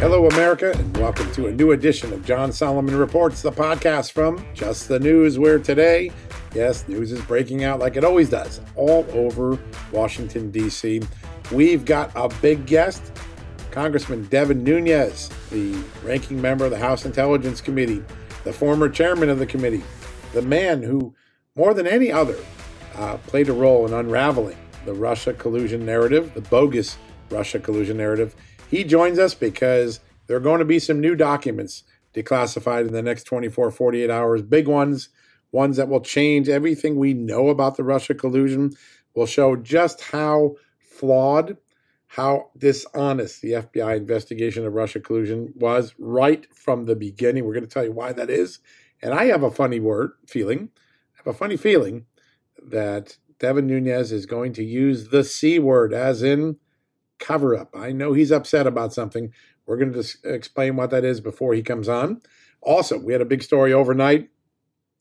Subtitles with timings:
[0.00, 4.46] Hello, America, and welcome to a new edition of John Solomon Reports, the podcast from
[4.54, 6.12] Just the News, where today,
[6.54, 9.58] yes, news is breaking out like it always does, all over
[9.90, 11.02] Washington, D.C.
[11.50, 13.10] We've got a big guest,
[13.72, 18.04] Congressman Devin Nunes, the ranking member of the House Intelligence Committee,
[18.44, 19.82] the former chairman of the committee,
[20.32, 21.12] the man who,
[21.56, 22.38] more than any other,
[22.94, 26.96] uh, played a role in unraveling the Russia collusion narrative, the bogus
[27.30, 28.36] Russia collusion narrative.
[28.70, 33.02] He joins us because there are going to be some new documents declassified in the
[33.02, 35.08] next 24, 48 hours, big ones,
[35.52, 38.72] ones that will change everything we know about the Russia collusion,
[39.14, 41.56] will show just how flawed,
[42.08, 47.44] how dishonest the FBI investigation of Russia collusion was right from the beginning.
[47.44, 48.58] We're going to tell you why that is.
[49.00, 50.70] And I have a funny word feeling,
[51.14, 52.06] I have a funny feeling
[52.62, 56.56] that Devin Nunes is going to use the C word, as in
[57.18, 57.74] cover up.
[57.76, 59.32] I know he's upset about something.
[59.66, 62.22] We're going to explain what that is before he comes on.
[62.62, 64.30] Also, we had a big story overnight.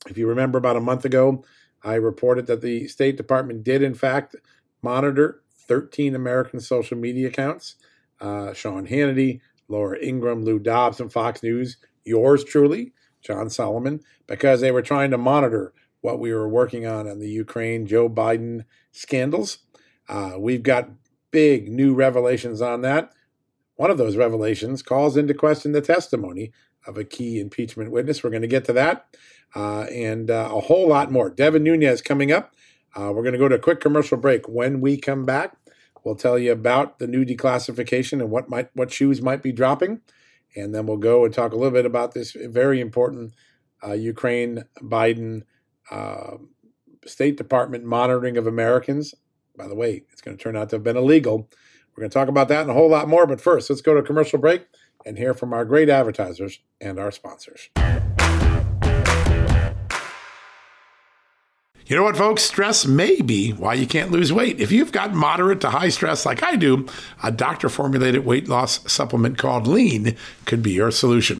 [0.08, 1.44] If you remember about a month ago,
[1.84, 4.36] I reported that the State Department did, in fact,
[4.82, 7.76] monitor 13 American social media accounts.
[8.20, 14.62] Uh, Sean Hannity, Laura Ingraham, Lou Dobbs, and Fox News, yours truly, John Solomon, because
[14.62, 18.66] they were trying to monitor what we were working on on the Ukraine Joe Biden
[18.92, 19.60] scandals.
[20.08, 20.90] Uh, we've got
[21.32, 23.12] big new revelations on that.
[23.76, 26.52] One of those revelations calls into question the testimony
[26.86, 28.24] of a key impeachment witness.
[28.24, 29.16] We're going to get to that
[29.56, 31.30] uh, and uh, a whole lot more.
[31.30, 32.54] Devin Nunes coming up.
[32.96, 34.48] Uh, we're going to go to a quick commercial break.
[34.48, 35.56] When we come back,
[36.04, 40.02] we'll tell you about the new declassification and what might what shoes might be dropping,
[40.56, 43.34] and then we'll go and talk a little bit about this very important
[43.86, 45.44] uh, Ukraine Biden
[45.92, 46.38] uh,
[47.06, 49.14] State Department monitoring of Americans.
[49.58, 51.50] By the way, it's going to turn out to have been illegal.
[51.96, 53.26] We're going to talk about that and a whole lot more.
[53.26, 54.68] But first, let's go to a commercial break
[55.04, 57.70] and hear from our great advertisers and our sponsors.
[61.88, 62.44] You know what, folks?
[62.44, 64.60] Stress may be why you can't lose weight.
[64.60, 66.86] If you've got moderate to high stress like I do,
[67.24, 71.40] a doctor formulated weight loss supplement called Lean could be your solution.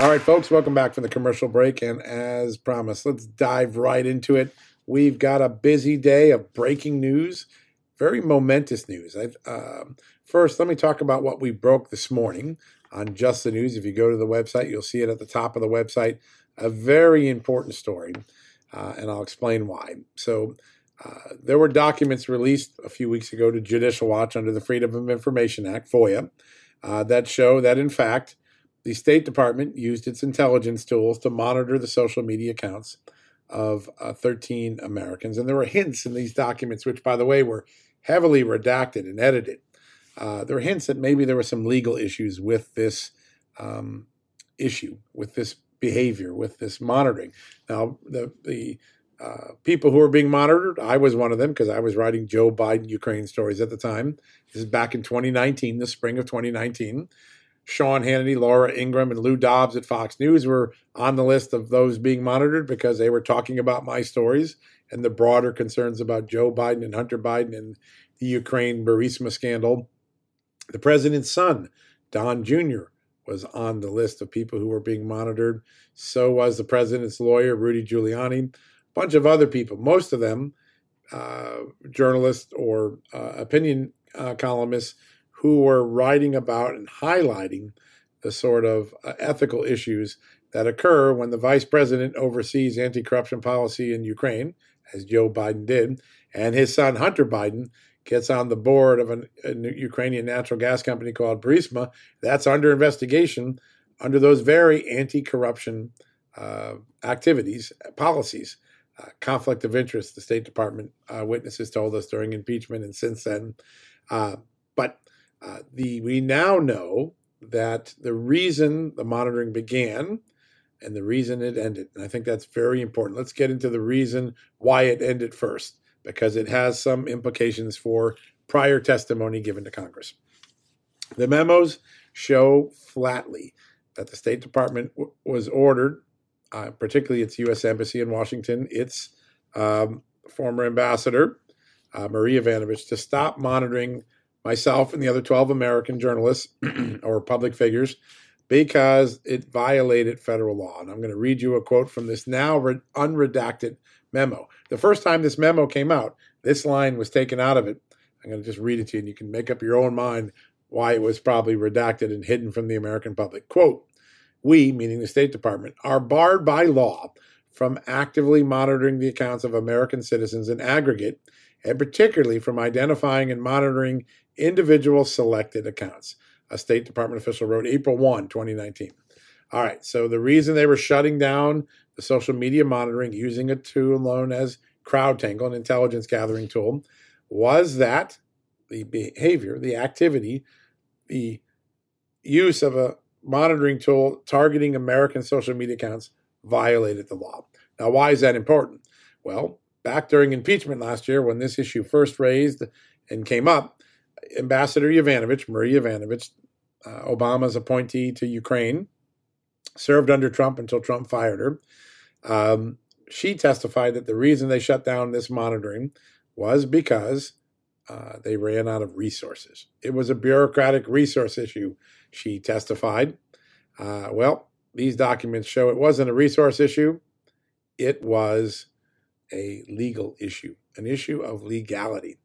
[0.00, 1.82] All right, folks, welcome back from the commercial break.
[1.82, 4.54] And as promised, let's dive right into it.
[4.86, 7.46] We've got a busy day of breaking news,
[7.98, 9.16] very momentous news.
[9.16, 9.84] Uh,
[10.24, 12.58] first, let me talk about what we broke this morning
[12.92, 13.76] on Just the News.
[13.76, 16.18] If you go to the website, you'll see it at the top of the website
[16.56, 18.14] a very important story,
[18.72, 19.96] uh, and I'll explain why.
[20.14, 20.54] So,
[21.04, 24.94] uh, there were documents released a few weeks ago to Judicial Watch under the Freedom
[24.94, 26.30] of Information Act, FOIA,
[26.84, 28.36] uh, that show that, in fact,
[28.84, 32.96] the State Department used its intelligence tools to monitor the social media accounts
[33.48, 35.38] of uh, 13 Americans.
[35.38, 37.64] And there were hints in these documents, which, by the way, were
[38.02, 39.60] heavily redacted and edited.
[40.16, 43.12] Uh, there were hints that maybe there were some legal issues with this
[43.58, 44.06] um,
[44.58, 47.32] issue, with this behavior with this monitoring.
[47.68, 48.78] Now, the the
[49.20, 52.28] uh, people who were being monitored, I was one of them because I was writing
[52.28, 54.16] Joe Biden Ukraine stories at the time.
[54.52, 57.08] This is back in 2019, the spring of 2019.
[57.68, 61.68] Sean Hannity, Laura Ingraham, and Lou Dobbs at Fox News were on the list of
[61.68, 64.56] those being monitored because they were talking about my stories
[64.90, 67.78] and the broader concerns about Joe Biden and Hunter Biden and
[68.20, 69.90] the Ukraine Burisma scandal.
[70.72, 71.68] The president's son,
[72.10, 72.84] Don Jr.,
[73.26, 75.60] was on the list of people who were being monitored.
[75.92, 78.58] So was the president's lawyer, Rudy Giuliani, a
[78.94, 80.54] bunch of other people, most of them
[81.12, 84.94] uh, journalists or uh, opinion uh, columnists
[85.40, 87.72] who were writing about and highlighting
[88.22, 90.18] the sort of uh, ethical issues
[90.52, 94.54] that occur when the vice president oversees anti corruption policy in Ukraine,
[94.92, 96.00] as Joe Biden did,
[96.34, 97.66] and his son Hunter Biden
[98.04, 101.90] gets on the board of an, a Ukrainian natural gas company called Burisma.
[102.22, 103.60] That's under investigation
[104.00, 105.90] under those very anti corruption
[106.36, 106.74] uh,
[107.04, 108.56] activities, policies.
[109.00, 113.22] Uh, conflict of interest, the State Department uh, witnesses told us during impeachment and since
[113.22, 113.54] then.
[114.10, 114.34] Uh,
[114.74, 115.00] but
[115.42, 120.20] uh, the we now know that the reason the monitoring began
[120.80, 121.88] and the reason it ended.
[121.94, 123.18] And I think that's very important.
[123.18, 128.16] Let's get into the reason why it ended first, because it has some implications for
[128.46, 130.14] prior testimony given to Congress.
[131.16, 131.78] The memos
[132.12, 133.54] show flatly
[133.94, 136.02] that the State Department w- was ordered,
[136.52, 137.64] uh, particularly its U.S.
[137.64, 139.10] Embassy in Washington, its
[139.54, 141.40] um, former ambassador,
[141.94, 144.04] uh, Marie Yovanovitch, to stop monitoring
[144.48, 146.48] myself and the other 12 American journalists
[147.02, 147.96] or public figures
[148.48, 150.80] because it violated federal law.
[150.80, 153.76] And I'm going to read you a quote from this now re- unredacted
[154.10, 154.48] memo.
[154.70, 157.82] The first time this memo came out, this line was taken out of it.
[158.24, 159.94] I'm going to just read it to you, and you can make up your own
[159.94, 160.32] mind
[160.70, 163.50] why it was probably redacted and hidden from the American public.
[163.50, 163.84] Quote,
[164.42, 167.12] we, meaning the State Department, are barred by law
[167.52, 171.20] from actively monitoring the accounts of American citizens in aggregate,
[171.64, 174.06] and particularly from identifying and monitoring
[174.38, 176.16] individual selected accounts
[176.50, 178.90] a State Department official wrote April 1, 2019.
[179.52, 183.56] All right, so the reason they were shutting down the social media monitoring using a
[183.56, 186.84] tool known as CrowdTangle, an intelligence gathering tool,
[187.28, 188.18] was that
[188.68, 190.44] the behavior, the activity,
[191.06, 191.40] the
[192.22, 196.10] use of a monitoring tool targeting American social media accounts
[196.44, 197.46] violated the law.
[197.80, 198.82] Now, why is that important?
[199.24, 202.62] Well, back during impeachment last year, when this issue first raised
[203.10, 203.77] and came up,
[204.38, 206.30] Ambassador Yovanovitch, Marie Yovanovitch,
[206.84, 208.88] uh, Obama's appointee to Ukraine,
[209.76, 211.60] served under Trump until Trump fired her.
[212.24, 212.78] Um,
[213.10, 215.92] she testified that the reason they shut down this monitoring
[216.36, 217.32] was because
[217.88, 219.66] uh, they ran out of resources.
[219.82, 221.76] It was a bureaucratic resource issue,
[222.10, 223.16] she testified.
[223.78, 227.00] Uh, well, these documents show it wasn't a resource issue,
[227.78, 228.66] it was
[229.32, 232.18] a legal issue, an issue of legality.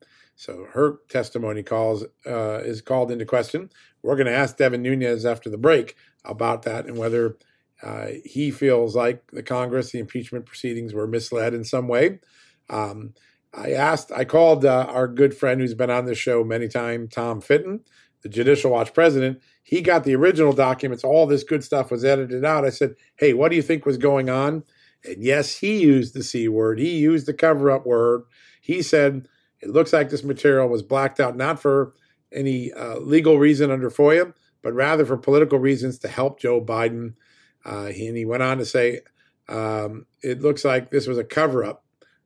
[0.44, 3.70] So her testimony calls uh, is called into question.
[4.02, 5.96] We're going to ask Devin Nunes after the break
[6.26, 7.38] about that and whether
[7.82, 12.20] uh, he feels like the Congress, the impeachment proceedings were misled in some way.
[12.70, 13.14] Um,
[13.54, 17.14] I asked, I called uh, our good friend who's been on the show many times,
[17.14, 17.80] Tom Fitton,
[18.22, 19.42] the Judicial Watch president.
[19.64, 21.06] He got the original documents.
[21.06, 22.66] All this good stuff was edited out.
[22.66, 24.66] I said, Hey, what do you think was going on?
[25.06, 26.80] And yes, he used the C word.
[26.80, 28.24] He used the cover up word.
[28.60, 29.30] He said,
[29.64, 31.94] it looks like this material was blacked out not for
[32.34, 37.14] any uh, legal reason under FOIA, but rather for political reasons to help Joe Biden.
[37.64, 39.02] Uh, he, and he went on to say,
[39.48, 41.86] um, it looks like this was a cover up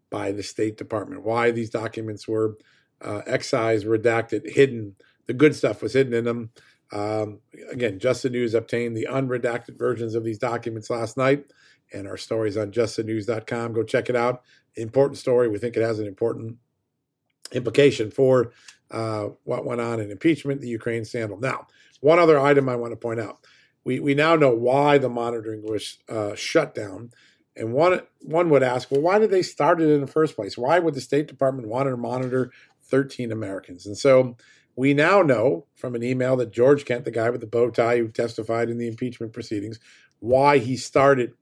[0.09, 1.23] by the State Department.
[1.23, 2.57] Why these documents were
[3.01, 4.95] uh, excised, redacted, hidden.
[5.27, 6.49] The good stuff was hidden in them.
[6.91, 7.39] Um,
[7.69, 11.45] again, Just the News obtained the unredacted versions of these documents last night,
[11.93, 13.73] and our story is on justthenews.com.
[13.73, 14.43] Go check it out.
[14.75, 15.49] Important story.
[15.49, 16.57] We think it has an important
[17.51, 18.51] implication for
[18.91, 21.39] uh, what went on in impeachment, the Ukraine scandal.
[21.39, 21.67] Now,
[21.99, 23.39] one other item I want to point out:
[23.83, 27.11] we we now know why the monitoring was uh, shut down,
[27.55, 30.57] and one one would ask, well, why did they start it in the first place?
[30.57, 32.51] Why would the State Department want to monitor
[32.83, 33.85] 13 Americans?
[33.85, 34.37] And so
[34.75, 37.97] we now know from an email that George Kent, the guy with the bow tie
[37.97, 39.79] who testified in the impeachment proceedings,
[40.19, 41.33] why he started,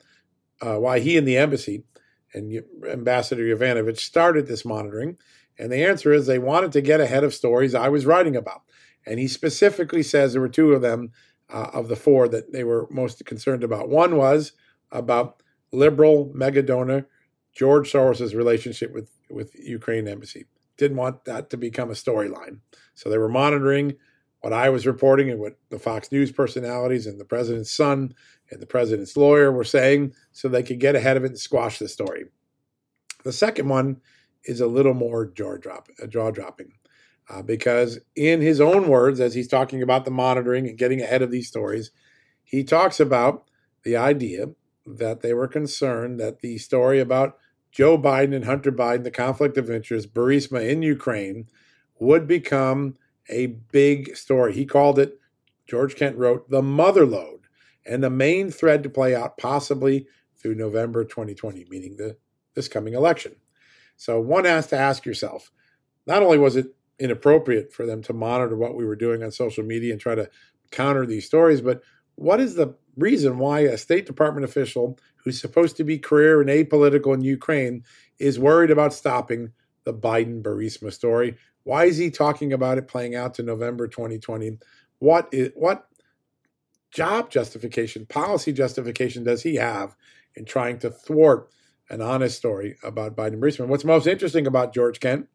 [0.62, 1.84] uh, why he and the embassy
[2.34, 5.18] and Ambassador Yovanovitch started this monitoring
[5.58, 8.62] and the answer is they wanted to get ahead of stories I was writing about.
[9.06, 11.12] And he specifically says there were two of them
[11.50, 13.90] uh, of the four that they were most concerned about.
[13.90, 14.54] One was
[14.92, 17.08] about liberal mega donor
[17.54, 20.46] George Soros' relationship with, with Ukraine embassy.
[20.78, 22.60] Didn't want that to become a storyline.
[22.96, 23.96] So they were monitoring
[24.42, 28.14] what I was reporting and what the Fox News personalities and the president's son
[28.52, 31.80] and the president's lawyer were saying so they could get ahead of it and squash
[31.80, 32.26] the story.
[33.24, 34.02] The second one
[34.46, 36.74] is a little more jaw drop, uh, jaw dropping,
[37.30, 41.22] uh, because in his own words, as he's talking about the monitoring and getting ahead
[41.22, 41.92] of these stories,
[42.44, 43.50] he talks about
[43.84, 44.50] the idea
[44.86, 47.38] that they were concerned that the story about
[47.72, 51.48] Joe Biden and Hunter Biden, the conflict of interest, Burisma in Ukraine,
[52.00, 52.96] would become
[53.30, 54.54] a big story.
[54.54, 55.20] He called it,
[55.68, 57.48] George Kent wrote, the mother lode
[57.86, 62.18] and the main thread to play out possibly through November 2020, meaning the
[62.54, 63.36] this coming election.
[63.98, 65.52] So one has to ask yourself,
[66.08, 66.68] not only was it
[67.00, 70.30] inappropriate for them to monitor what we were doing on social media and try to
[70.72, 71.82] counter these stories, but
[72.16, 76.50] what is the reason why a State Department official who's supposed to be career and
[76.50, 77.84] apolitical in Ukraine
[78.20, 79.52] is worried about stopping
[79.84, 81.36] the Biden Burisma story?
[81.64, 84.60] Why is he talking about it playing out to November 2020?
[85.00, 85.88] What is what
[86.92, 89.96] job justification, policy justification does he have
[90.36, 91.50] in trying to thwart
[91.90, 93.68] an honest story about Biden Burisma?
[93.68, 95.28] What's most interesting about George Kent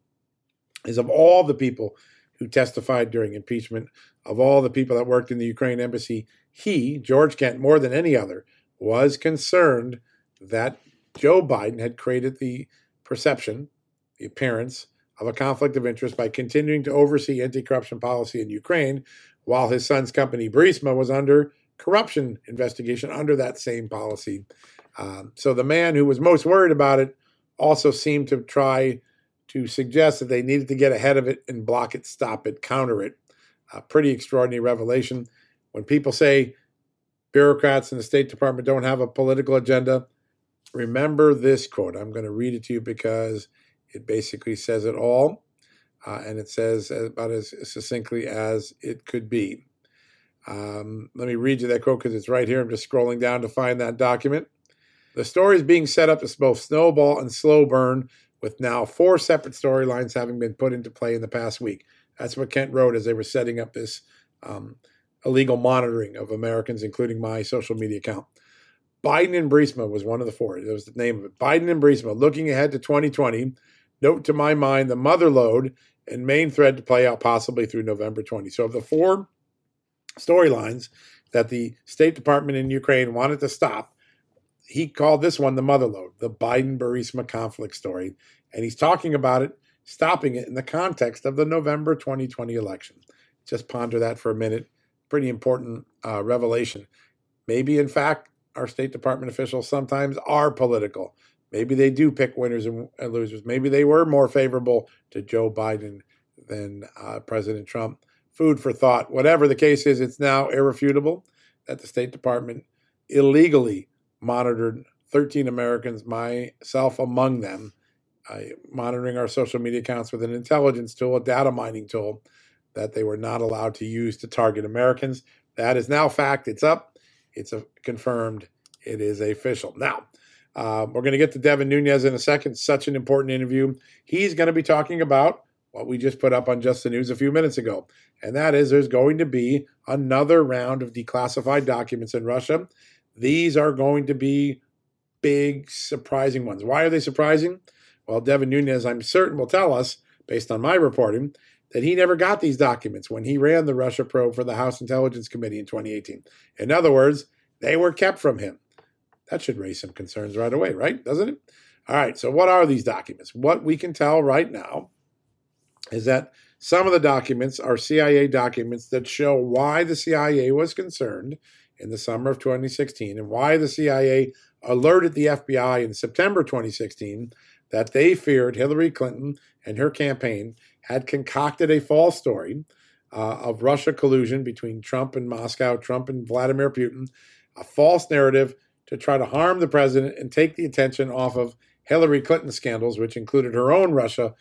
[0.86, 1.96] is of all the people
[2.38, 3.88] who testified during impeachment,
[4.24, 7.92] of all the people that worked in the Ukraine embassy, he, George Kent, more than
[7.92, 8.44] any other,
[8.78, 10.00] was concerned
[10.40, 10.78] that
[11.16, 12.66] Joe Biden had created the
[13.04, 13.68] perception,
[14.18, 14.86] the appearance
[15.20, 19.04] of a conflict of interest by continuing to oversee anti corruption policy in Ukraine
[19.44, 24.44] while his son's company, Burisma, was under corruption investigation under that same policy.
[24.98, 27.16] Um, so the man who was most worried about it
[27.58, 29.00] also seemed to try
[29.48, 32.62] to suggest that they needed to get ahead of it and block it, stop it,
[32.62, 33.14] counter it.
[33.72, 35.26] A pretty extraordinary revelation.
[35.72, 36.54] When people say
[37.32, 40.06] bureaucrats in the State Department don't have a political agenda,
[40.72, 41.96] remember this quote.
[41.96, 43.48] I'm going to read it to you because
[43.92, 45.42] it basically says it all.
[46.06, 49.66] Uh, and it says about as succinctly as it could be.
[50.46, 52.60] Um, let me read you that quote because it's right here.
[52.60, 54.48] I'm just scrolling down to find that document.
[55.14, 58.08] The story is being set up as both snowball and slow burn,
[58.40, 61.84] with now four separate storylines having been put into play in the past week.
[62.18, 64.02] That's what Kent wrote as they were setting up this
[64.42, 64.76] um,
[65.24, 68.26] illegal monitoring of Americans, including my social media account.
[69.04, 70.60] Biden and Burisma was one of the four.
[70.60, 71.38] That was the name of it.
[71.38, 73.52] Biden and Burisma looking ahead to 2020.
[74.02, 75.74] Note to my mind the mother lode
[76.06, 78.50] and main thread to play out possibly through November 20.
[78.50, 79.28] So, of the four
[80.18, 80.88] storylines
[81.32, 83.94] that the State Department in Ukraine wanted to stop,
[84.70, 88.14] he called this one the mother lode, the Biden Burisma conflict story.
[88.52, 92.96] And he's talking about it, stopping it in the context of the November 2020 election.
[93.44, 94.68] Just ponder that for a minute.
[95.08, 96.86] Pretty important uh, revelation.
[97.48, 101.16] Maybe, in fact, our State Department officials sometimes are political.
[101.50, 103.44] Maybe they do pick winners and losers.
[103.44, 105.98] Maybe they were more favorable to Joe Biden
[106.46, 108.04] than uh, President Trump.
[108.30, 109.10] Food for thought.
[109.10, 111.24] Whatever the case is, it's now irrefutable
[111.66, 112.64] that the State Department
[113.08, 113.88] illegally
[114.20, 117.72] monitored 13 Americans, myself among them,
[118.28, 122.22] uh, monitoring our social media accounts with an intelligence tool, a data mining tool
[122.74, 125.22] that they were not allowed to use to target Americans.
[125.56, 126.46] That is now fact.
[126.46, 126.98] It's up.
[127.32, 128.48] It's a, confirmed.
[128.84, 129.74] It is official.
[129.76, 130.04] Now,
[130.56, 132.56] uh, we're going to get to Devin Nunes in a second.
[132.56, 133.74] Such an important interview.
[134.04, 137.10] He's going to be talking about what we just put up on Just the News
[137.10, 137.86] a few minutes ago.
[138.22, 142.68] And that is there's going to be another round of declassified documents in Russia.
[143.16, 144.60] These are going to be
[145.22, 146.64] big, surprising ones.
[146.64, 147.60] Why are they surprising?
[148.06, 151.34] Well, Devin Nunes, I'm certain, will tell us, based on my reporting,
[151.72, 154.80] that he never got these documents when he ran the Russia probe for the House
[154.80, 156.24] Intelligence Committee in 2018.
[156.58, 157.26] In other words,
[157.60, 158.58] they were kept from him.
[159.30, 161.04] That should raise some concerns right away, right?
[161.04, 161.38] Doesn't it?
[161.88, 163.34] All right, so what are these documents?
[163.34, 164.90] What we can tell right now
[165.92, 170.74] is that some of the documents are CIA documents that show why the CIA was
[170.74, 171.36] concerned
[171.80, 174.32] in the summer of 2016 and why the CIA
[174.62, 177.32] alerted the FBI in September 2016
[177.70, 182.64] that they feared Hillary Clinton and her campaign had concocted a false story
[183.12, 187.08] uh, of Russia collusion between Trump and Moscow, Trump and Vladimir Putin,
[187.56, 188.54] a false narrative
[188.86, 192.98] to try to harm the president and take the attention off of Hillary Clinton scandals,
[192.98, 194.34] which included her own Russia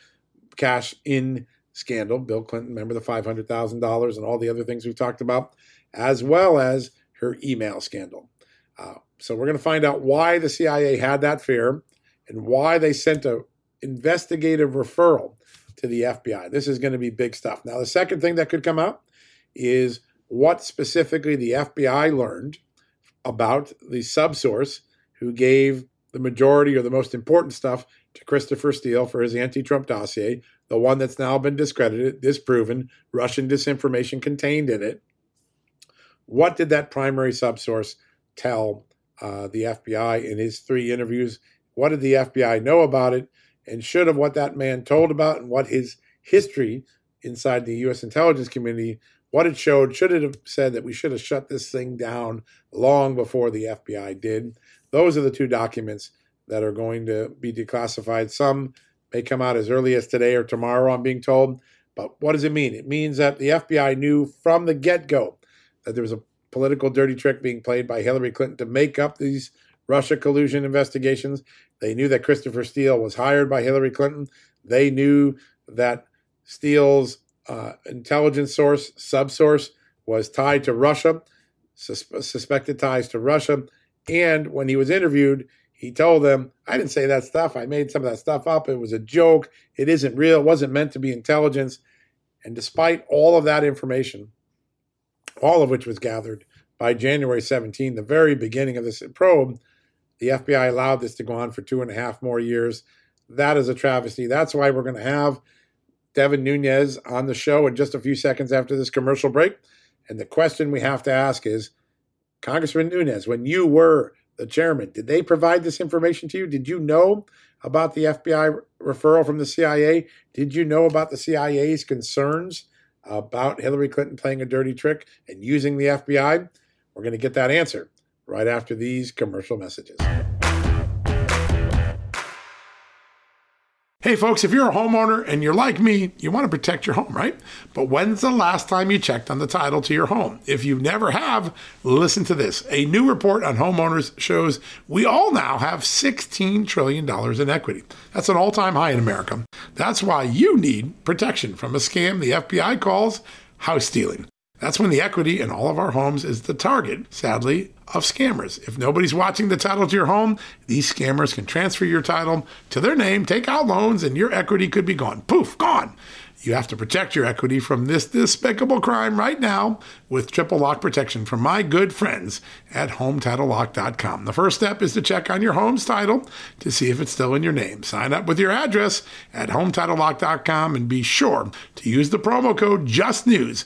[0.55, 2.19] cash in scandal.
[2.19, 5.55] Bill Clinton, remember the $500,000 and all the other things we've talked about,
[5.93, 8.29] as well as her email scandal.
[8.77, 11.83] Uh, so we're going to find out why the CIA had that fear
[12.27, 13.41] and why they sent a
[13.81, 15.35] investigative referral
[15.77, 16.51] to the FBI.
[16.51, 17.63] This is going to be big stuff.
[17.65, 19.01] Now, the second thing that could come out
[19.55, 22.57] is what specifically the FBI learned
[23.25, 24.81] about the subsource
[25.19, 29.61] who gave the majority or the most important stuff to Christopher Steele for his anti
[29.61, 35.01] Trump dossier, the one that's now been discredited, disproven, Russian disinformation contained in it.
[36.29, 37.95] What did that primary subsource
[38.36, 38.86] tell
[39.19, 41.39] uh, the FBI in his three interviews?
[41.74, 43.29] What did the FBI know about it?
[43.65, 46.86] And should have what that man told about and what his history
[47.24, 48.03] inside the U.S.
[48.03, 49.00] intelligence community
[49.31, 52.43] what it showed should it have said that we should have shut this thing down
[52.71, 54.57] long before the FBI did.
[54.91, 56.12] Those are the two documents
[56.48, 58.31] that are going to be declassified.
[58.31, 58.74] Some
[59.13, 61.62] may come out as early as today or tomorrow, I'm being told.
[61.95, 62.74] But what does it mean?
[62.74, 65.38] It means that the FBI knew from the get go
[65.86, 66.21] there was a
[66.51, 69.51] political dirty trick being played by Hillary Clinton to make up these
[69.88, 71.43] Russia collusion investigations.
[71.81, 74.27] They knew that Christopher Steele was hired by Hillary Clinton.
[74.63, 75.36] They knew
[75.67, 76.05] that
[76.43, 79.69] Steele's uh, intelligence source, subsource,
[80.05, 81.21] was tied to Russia,
[81.75, 83.63] sus- suspected ties to Russia.
[84.07, 87.55] And when he was interviewed, he told them, I didn't say that stuff.
[87.55, 88.67] I made some of that stuff up.
[88.67, 89.50] It was a joke.
[89.75, 90.41] It isn't real.
[90.41, 91.79] It wasn't meant to be intelligence.
[92.43, 94.31] And despite all of that information,
[95.41, 96.46] all of which was gathered
[96.77, 99.60] by January 17, the very beginning of this probe,
[100.19, 102.84] the FBI allowed this to go on for two and a half more years.
[103.27, 104.27] That is a travesty.
[104.27, 105.41] That's why we're going to have
[106.13, 109.58] Devin Nunes on the show in just a few seconds after this commercial break.
[110.08, 111.72] And the question we have to ask is
[112.41, 116.48] Congressman Nunes, when you were the chairman, did they provide this information to you?
[116.48, 117.25] Did you know
[117.62, 120.08] about the FBI referral from the CIA?
[120.34, 122.65] Did you know about the CIA's concerns
[123.03, 126.50] about Hillary Clinton playing a dirty trick and using the FBI?
[126.94, 127.89] We're going to get that answer
[128.25, 129.98] right after these commercial messages.
[134.01, 136.94] Hey, folks, if you're a homeowner and you're like me, you want to protect your
[136.94, 137.38] home, right?
[137.74, 140.39] But when's the last time you checked on the title to your home?
[140.46, 141.53] If you never have,
[141.84, 142.65] listen to this.
[142.70, 147.84] A new report on homeowners shows we all now have $16 trillion in equity.
[148.13, 149.44] That's an all time high in America.
[149.75, 153.21] That's why you need protection from a scam the FBI calls
[153.59, 154.25] house stealing.
[154.59, 158.61] That's when the equity in all of our homes is the target, sadly, of scammers.
[158.67, 160.37] If nobody's watching the title to your home,
[160.67, 164.67] these scammers can transfer your title to their name, take out loans, and your equity
[164.67, 165.21] could be gone.
[165.21, 165.95] Poof, gone.
[166.41, 170.79] You have to protect your equity from this despicable crime right now with triple lock
[170.79, 172.39] protection from my good friends
[172.74, 174.24] at HometitleLock.com.
[174.24, 176.25] The first step is to check on your home's title
[176.60, 177.84] to see if it's still in your name.
[177.84, 179.03] Sign up with your address
[179.34, 183.65] at HometitleLock.com and be sure to use the promo code JUSTNEWS.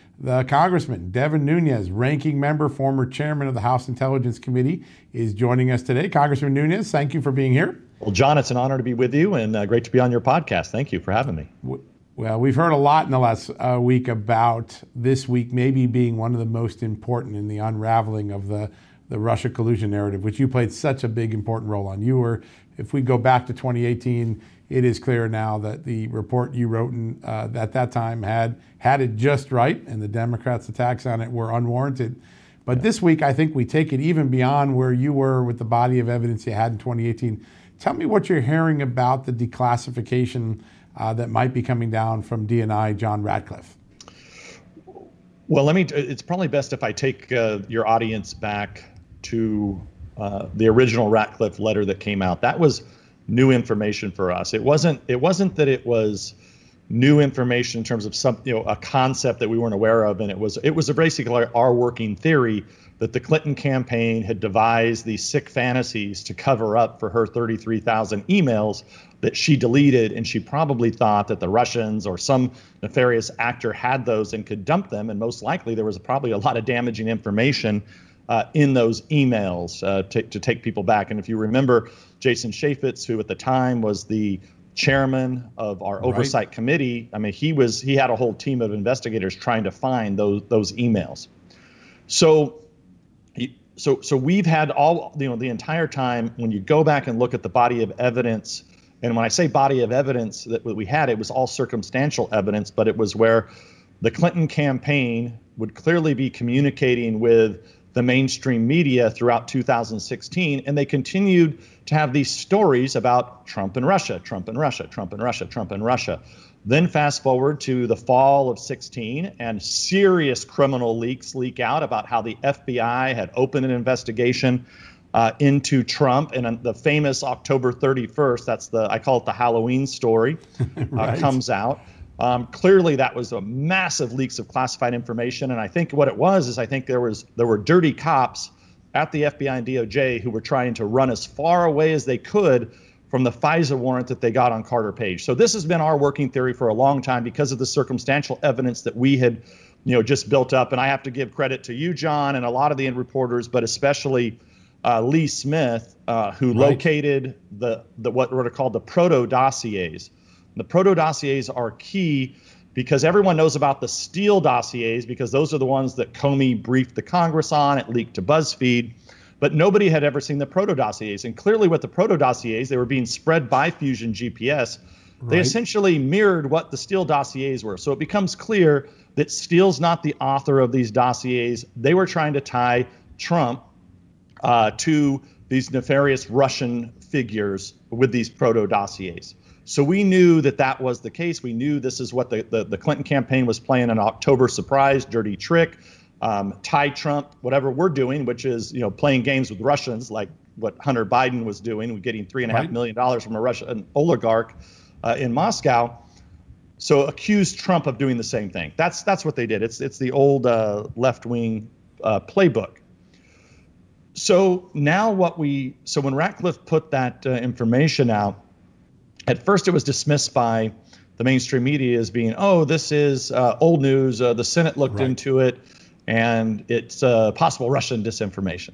[0.21, 5.71] the Congressman Devin Nunes, ranking member, former chairman of the House Intelligence Committee, is joining
[5.71, 6.07] us today.
[6.07, 7.81] Congressman Nunes, thank you for being here.
[7.99, 10.11] Well, John, it's an honor to be with you and uh, great to be on
[10.11, 10.67] your podcast.
[10.67, 11.49] Thank you for having me.
[12.15, 16.17] Well, we've heard a lot in the last uh, week about this week maybe being
[16.17, 18.69] one of the most important in the unraveling of the
[19.09, 22.01] the Russia collusion narrative, which you played such a big, important role on.
[22.01, 22.41] You were,
[22.77, 26.93] if we go back to 2018, it is clear now that the report you wrote
[26.93, 31.19] in, uh, at that time had had it just right, and the Democrats' attacks on
[31.19, 32.19] it were unwarranted.
[32.63, 35.65] But this week, I think we take it even beyond where you were with the
[35.65, 37.45] body of evidence you had in 2018.
[37.79, 40.61] Tell me what you're hearing about the declassification
[40.95, 43.75] uh, that might be coming down from DNI John Ratcliffe.
[45.47, 45.83] Well, let me.
[45.83, 48.85] It's probably best if I take uh, your audience back
[49.23, 49.85] to
[50.17, 52.41] uh, the original Ratcliffe letter that came out.
[52.41, 52.83] That was
[53.31, 54.53] new information for us.
[54.53, 55.01] It wasn't.
[55.07, 56.35] It wasn't that it was
[56.89, 60.19] new information in terms of some, you know, a concept that we weren't aware of,
[60.19, 60.57] and it was.
[60.57, 62.65] It was basically our working theory
[62.99, 68.27] that the Clinton campaign had devised these sick fantasies to cover up for her 33,000
[68.27, 68.83] emails
[69.21, 72.51] that she deleted, and she probably thought that the Russians or some
[72.83, 76.37] nefarious actor had those and could dump them, and most likely there was probably a
[76.37, 77.81] lot of damaging information
[78.29, 81.09] uh, in those emails uh, to, to take people back.
[81.09, 81.89] And if you remember,
[82.21, 84.39] Jason Chaffetz, who at the time was the
[84.75, 86.51] chairman of our oversight right.
[86.51, 90.17] committee, I mean, he was he had a whole team of investigators trying to find
[90.17, 91.27] those those emails.
[92.07, 92.57] So.
[93.77, 96.33] So, so we've had all you know the entire time.
[96.35, 98.63] When you go back and look at the body of evidence,
[99.01, 102.69] and when I say body of evidence that we had, it was all circumstantial evidence,
[102.69, 103.49] but it was where
[104.01, 110.85] the Clinton campaign would clearly be communicating with the mainstream media throughout 2016, and they
[110.85, 115.45] continued to have these stories about Trump and Russia, Trump and Russia, Trump and Russia,
[115.45, 116.21] Trump and Russia.
[116.63, 122.07] Then fast forward to the fall of 16, and serious criminal leaks leak out about
[122.07, 124.65] how the FBI had opened an investigation
[125.13, 129.87] uh, into Trump, and the famous October 31st, that's the I call it the Halloween
[129.87, 131.17] story, uh, right.
[131.17, 131.81] uh, comes out.
[132.21, 136.15] Um, clearly, that was a massive leaks of classified information, and I think what it
[136.15, 138.51] was is I think there was there were dirty cops
[138.93, 142.19] at the FBI and DOJ who were trying to run as far away as they
[142.19, 142.75] could
[143.09, 145.25] from the FISA warrant that they got on Carter Page.
[145.25, 148.37] So this has been our working theory for a long time because of the circumstantial
[148.43, 149.41] evidence that we had,
[149.83, 150.73] you know, just built up.
[150.73, 153.47] And I have to give credit to you, John, and a lot of the reporters,
[153.47, 154.39] but especially
[154.83, 156.69] uh, Lee Smith, uh, who right.
[156.69, 160.11] located the the what were called the proto dossiers
[160.55, 162.35] the proto dossiers are key
[162.73, 166.95] because everyone knows about the Steele dossiers because those are the ones that Comey briefed
[166.95, 167.77] the Congress on.
[167.77, 168.93] It leaked to BuzzFeed,
[169.39, 171.25] but nobody had ever seen the proto dossiers.
[171.25, 174.77] And clearly, with the proto dossiers, they were being spread by Fusion GPS.
[175.23, 177.77] They essentially mirrored what the Steele dossiers were.
[177.77, 181.63] So it becomes clear that Steele's not the author of these dossiers.
[181.75, 182.87] They were trying to tie
[183.19, 183.63] Trump
[184.43, 189.35] uh, to these nefarious Russian figures with these proto dossiers.
[189.71, 191.41] So we knew that that was the case.
[191.41, 195.05] We knew this is what the, the, the Clinton campaign was playing an October surprise,
[195.05, 195.77] dirty trick,
[196.21, 200.27] um, tie Trump, whatever we're doing, which is you know playing games with Russians, like
[200.57, 203.87] what Hunter Biden was doing, getting three and a half million dollars from a Russian
[203.95, 204.53] oligarch
[205.05, 205.97] uh, in Moscow.
[206.77, 208.73] So accused Trump of doing the same thing.
[208.75, 209.63] That's that's what they did.
[209.63, 211.69] It's it's the old uh, left wing
[212.03, 212.79] uh, playbook.
[214.15, 218.40] So now what we so when Ratcliffe put that uh, information out
[219.27, 220.71] at first it was dismissed by
[221.17, 224.21] the mainstream media as being, oh, this is uh, old news.
[224.21, 225.05] Uh, the Senate looked right.
[225.05, 225.59] into it,
[226.07, 228.71] and it's uh, possible Russian disinformation.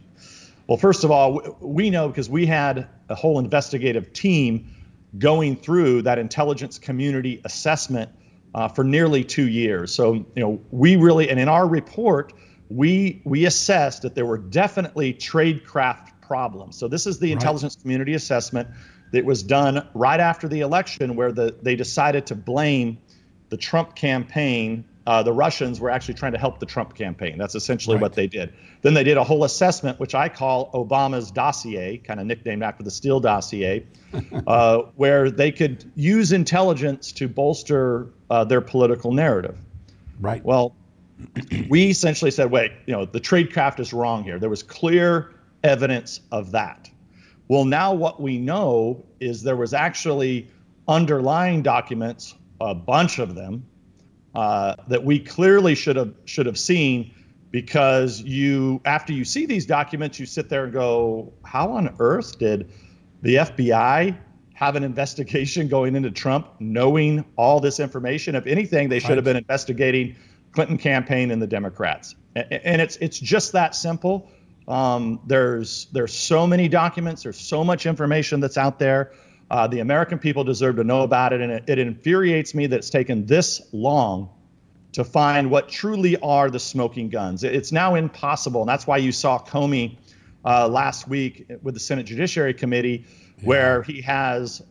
[0.67, 4.73] Well, first of all, we know because we had a whole investigative team
[5.17, 8.11] going through that intelligence community assessment
[8.53, 9.93] uh, for nearly two years.
[9.93, 12.33] So, you know, we really, and in our report,
[12.69, 16.77] we we assessed that there were definitely tradecraft problems.
[16.77, 17.33] So this is the right.
[17.33, 18.67] intelligence community assessment
[19.11, 22.97] that was done right after the election where the, they decided to blame
[23.49, 24.83] the Trump campaign.
[25.05, 27.37] Uh, the Russians were actually trying to help the Trump campaign.
[27.37, 28.01] That's essentially right.
[28.01, 28.53] what they did.
[28.81, 32.83] Then they did a whole assessment, which I call Obama's dossier, kind of nicknamed after
[32.83, 33.85] the Steele dossier,
[34.47, 39.57] uh, where they could use intelligence to bolster uh, their political narrative.
[40.19, 40.43] Right.
[40.43, 40.75] Well,
[41.69, 44.39] we essentially said, wait, you know, the tradecraft is wrong here.
[44.39, 46.89] There was clear evidence of that.
[47.47, 50.49] Well, now what we know is there was actually
[50.87, 53.65] underlying documents, a bunch of them,
[54.35, 57.11] uh, that we clearly should have should have seen
[57.51, 62.37] because you after you see these documents, you sit there and go, how on earth
[62.37, 62.71] did
[63.21, 64.17] the FBI
[64.53, 68.35] have an investigation going into Trump, knowing all this information?
[68.35, 70.15] If anything, they should have been investigating
[70.51, 72.15] Clinton campaign and the Democrats.
[72.35, 74.29] And it's it's just that simple.
[74.67, 77.23] Um, there's there's so many documents.
[77.23, 79.13] There's so much information that's out there.
[79.49, 82.77] Uh, the American people deserve to know about it, and it, it infuriates me that
[82.77, 84.29] it's taken this long
[84.91, 87.43] to find what truly are the smoking guns.
[87.43, 89.97] It's now impossible, and that's why you saw Comey
[90.43, 93.05] uh, last week with the Senate Judiciary Committee,
[93.37, 93.45] yeah.
[93.45, 94.61] where he has,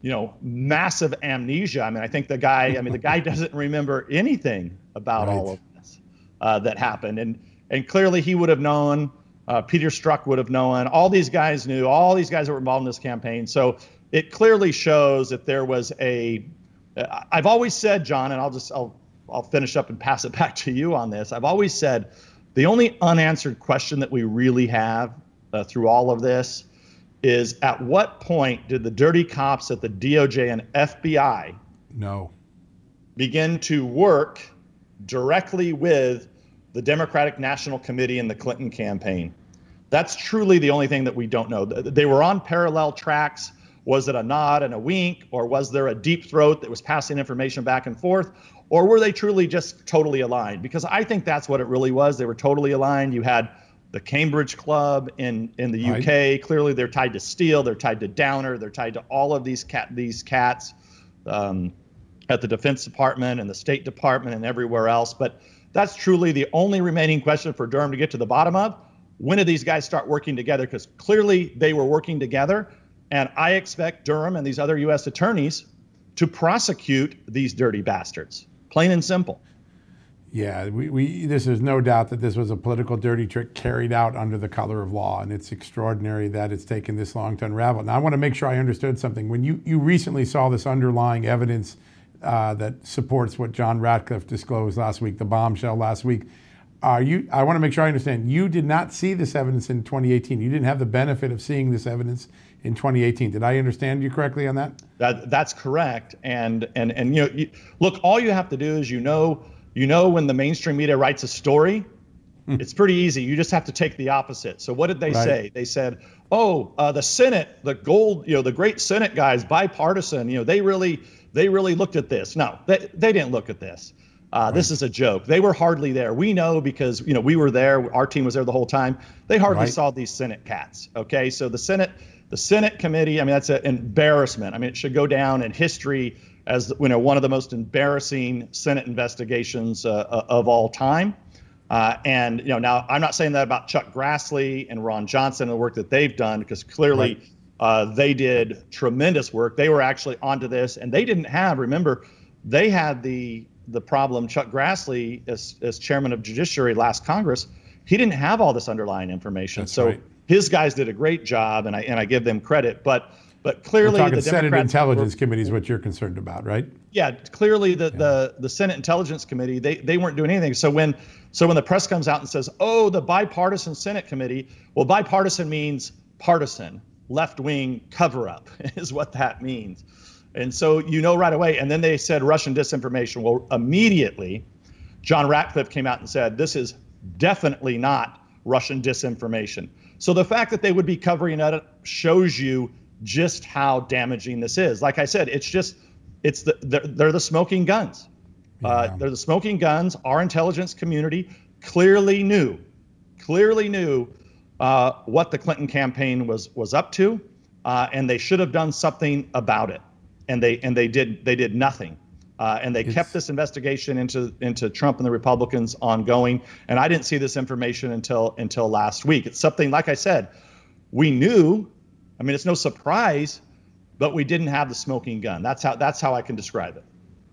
[0.00, 1.82] you know, massive amnesia.
[1.82, 5.36] I mean, I think the guy, I mean, the guy doesn't remember anything about right.
[5.36, 6.00] all of this
[6.40, 7.38] uh, that happened, and
[7.70, 9.12] and clearly he would have known
[9.48, 10.86] uh, Peter Strzok would have known.
[10.86, 11.86] All these guys knew.
[11.86, 13.46] All these guys that were involved in this campaign.
[13.46, 13.78] So
[14.12, 16.44] it clearly shows that there was a.
[17.32, 18.96] I've always said, John, and I'll just I'll
[19.28, 21.32] I'll finish up and pass it back to you on this.
[21.32, 22.12] I've always said
[22.54, 25.12] the only unanswered question that we really have
[25.52, 26.64] uh, through all of this
[27.22, 31.56] is at what point did the dirty cops at the DOJ and FBI
[31.94, 32.30] no
[33.16, 34.40] begin to work
[35.06, 36.28] directly with
[36.74, 39.32] the Democratic National Committee and the Clinton campaign.
[39.90, 41.64] That's truly the only thing that we don't know.
[41.64, 43.52] They were on parallel tracks.
[43.84, 46.82] Was it a nod and a wink, or was there a deep throat that was
[46.82, 48.32] passing information back and forth,
[48.70, 50.62] or were they truly just totally aligned?
[50.62, 52.18] Because I think that's what it really was.
[52.18, 53.14] They were totally aligned.
[53.14, 53.50] You had
[53.92, 56.06] the Cambridge Club in in the UK.
[56.06, 56.42] Right.
[56.42, 57.62] Clearly, they're tied to Steele.
[57.62, 58.58] They're tied to Downer.
[58.58, 60.74] They're tied to all of these cat these cats
[61.26, 61.72] um,
[62.30, 65.14] at the Defense Department and the State Department and everywhere else.
[65.14, 65.40] But
[65.74, 68.76] that's truly the only remaining question for Durham to get to the bottom of.
[69.18, 70.64] When did these guys start working together?
[70.66, 72.72] Because clearly they were working together.
[73.10, 75.06] And I expect Durham and these other U.S.
[75.06, 75.66] attorneys
[76.16, 79.42] to prosecute these dirty bastards, plain and simple.
[80.32, 83.92] Yeah, we, we this is no doubt that this was a political dirty trick carried
[83.92, 87.44] out under the color of law, and it's extraordinary that it's taken this long to
[87.44, 87.84] unravel.
[87.84, 89.28] Now, I want to make sure I understood something.
[89.28, 91.76] When you, you recently saw this underlying evidence
[92.22, 96.22] uh, that supports what John Ratcliffe disclosed last week, the bombshell last week.
[96.82, 97.26] Are you?
[97.32, 98.30] I want to make sure I understand.
[98.30, 100.40] You did not see this evidence in 2018.
[100.40, 102.28] You didn't have the benefit of seeing this evidence
[102.62, 103.30] in 2018.
[103.30, 104.82] Did I understand you correctly on that?
[104.98, 106.14] That that's correct.
[106.22, 107.50] And and and you know, you,
[107.80, 110.96] look, all you have to do is you know you know when the mainstream media
[110.98, 111.86] writes a story,
[112.46, 112.60] hmm.
[112.60, 113.22] it's pretty easy.
[113.22, 114.60] You just have to take the opposite.
[114.60, 115.24] So what did they right.
[115.24, 115.50] say?
[115.54, 120.28] They said, "Oh, uh, the Senate, the gold, you know, the great Senate guys, bipartisan.
[120.28, 121.00] You know, they really
[121.34, 122.36] they really looked at this.
[122.36, 123.92] No, they, they didn't look at this.
[124.32, 124.54] Uh, right.
[124.54, 125.26] This is a joke.
[125.26, 126.14] They were hardly there.
[126.14, 127.92] We know because you know we were there.
[127.94, 128.98] Our team was there the whole time.
[129.26, 129.72] They hardly right.
[129.72, 130.88] saw these Senate cats.
[130.96, 131.90] Okay, so the Senate,
[132.30, 133.20] the Senate committee.
[133.20, 134.54] I mean, that's an embarrassment.
[134.54, 136.16] I mean, it should go down in history
[136.46, 141.14] as you know one of the most embarrassing Senate investigations uh, uh of all time.
[141.68, 145.48] Uh, and you know, now I'm not saying that about Chuck Grassley and Ron Johnson
[145.48, 147.14] and the work that they've done because clearly.
[147.14, 147.28] Right
[147.60, 149.56] uh, they did tremendous work.
[149.56, 151.58] They were actually onto this, and they didn't have.
[151.58, 152.04] Remember,
[152.44, 154.28] they had the the problem.
[154.28, 157.46] Chuck Grassley, as as chairman of Judiciary last Congress,
[157.84, 159.62] he didn't have all this underlying information.
[159.62, 160.02] That's so right.
[160.26, 162.82] his guys did a great job, and I and I give them credit.
[162.82, 163.10] But
[163.42, 166.66] but clearly, the Senate Democrats Intelligence were- Committee is what you're concerned about, right?
[166.94, 170.54] yeah, clearly the, the the Senate Intelligence Committee they they weren't doing anything.
[170.54, 170.94] So when
[171.32, 175.48] so when the press comes out and says, "Oh, the bipartisan Senate committee," well, bipartisan
[175.48, 179.84] means partisan, left wing cover up is what that means.
[180.34, 181.58] And so you know right away.
[181.58, 183.22] And then they said Russian disinformation.
[183.22, 184.44] Well, immediately,
[185.02, 186.74] John Ratcliffe came out and said, "This is
[187.18, 192.38] definitely not Russian disinformation." So the fact that they would be covering it up shows
[192.38, 194.82] you just how damaging this is.
[194.82, 195.76] Like I said, it's just
[196.22, 198.08] it's the they're, they're the smoking guns.
[198.64, 199.94] Uh, they're the smoking guns.
[200.04, 201.28] Our intelligence community
[201.60, 202.58] clearly knew,
[203.18, 204.08] clearly knew
[204.60, 207.20] uh, what the Clinton campaign was was up to,
[207.64, 209.80] uh, and they should have done something about it.
[210.28, 211.96] And they and they did they did nothing.
[212.38, 216.40] Uh, and they It's- kept this investigation into into Trump and the Republicans ongoing.
[216.68, 219.26] And I didn't see this information until until last week.
[219.26, 220.28] It's something like I said,
[220.92, 221.68] we knew.
[222.18, 223.40] I mean, it's no surprise,
[223.98, 225.42] but we didn't have the smoking gun.
[225.42, 226.84] That's how that's how I can describe it.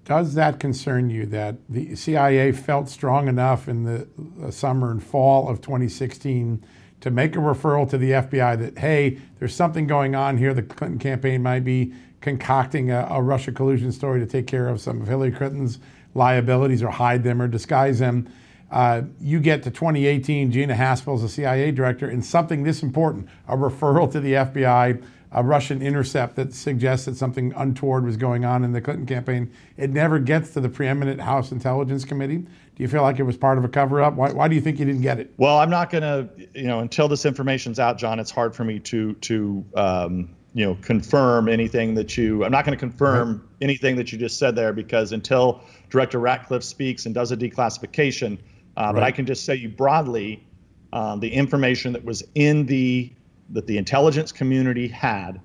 [0.05, 5.47] Does that concern you that the CIA felt strong enough in the summer and fall
[5.47, 6.63] of 2016
[7.01, 10.53] to make a referral to the FBI that, hey, there's something going on here.
[10.53, 14.79] The Clinton campaign might be concocting a, a Russia collusion story to take care of
[14.79, 15.79] some of Hillary Clinton's
[16.13, 18.31] liabilities or hide them or disguise them.
[18.69, 23.27] Uh, you get to 2018, Gina Haspel is the CIA director, and something this important,
[23.47, 28.45] a referral to the FBI, a Russian intercept that suggests that something untoward was going
[28.45, 29.51] on in the Clinton campaign.
[29.75, 32.45] It never gets to the preeminent House Intelligence Committee.
[32.81, 34.15] Do you feel like it was part of a cover up?
[34.15, 35.31] Why, why do you think you didn't get it?
[35.37, 36.27] Well, I'm not going to,
[36.59, 38.19] you know, until this information's out, John.
[38.19, 42.43] It's hard for me to to um, you know confirm anything that you.
[42.43, 46.63] I'm not going to confirm anything that you just said there because until Director Ratcliffe
[46.63, 48.39] speaks and does a declassification,
[48.77, 50.43] uh, but I can just say you broadly
[50.91, 53.13] um, the information that was in the
[53.51, 55.39] that the intelligence community had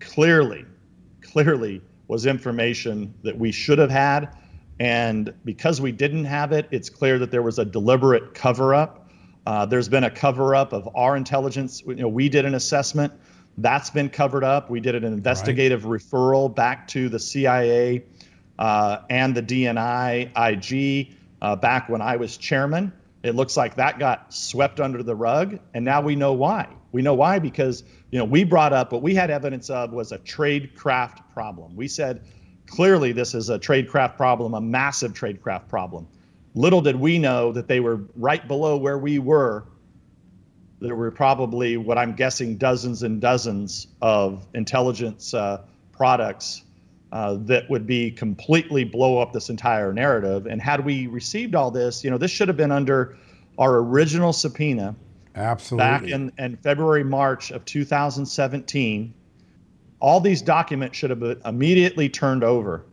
[0.00, 0.66] clearly,
[1.22, 4.28] clearly was information that we should have had.
[4.84, 9.08] And because we didn't have it, it's clear that there was a deliberate cover up.
[9.46, 11.82] Uh, there's been a cover up of our intelligence.
[11.86, 13.14] You know, we did an assessment
[13.56, 14.68] that's been covered up.
[14.68, 18.04] We did an investigative referral back to the CIA
[18.58, 22.92] uh, and the DNI IG uh, back when I was chairman.
[23.22, 26.68] It looks like that got swept under the rug, and now we know why.
[26.92, 30.12] We know why because you know we brought up what we had evidence of was
[30.12, 31.74] a tradecraft problem.
[31.74, 32.20] We said
[32.66, 36.06] clearly this is a tradecraft problem, a massive tradecraft problem.
[36.54, 39.64] Little did we know that they were right below where we were.
[40.80, 46.62] There were probably what I'm guessing dozens and dozens of intelligence uh, products
[47.12, 50.46] uh, that would be completely blow up this entire narrative.
[50.46, 53.16] And had we received all this, you know, this should have been under
[53.56, 54.96] our original subpoena
[55.36, 55.84] Absolutely.
[55.84, 59.14] back in, in February, March of 2017.
[60.04, 62.84] All these documents should have been immediately turned over,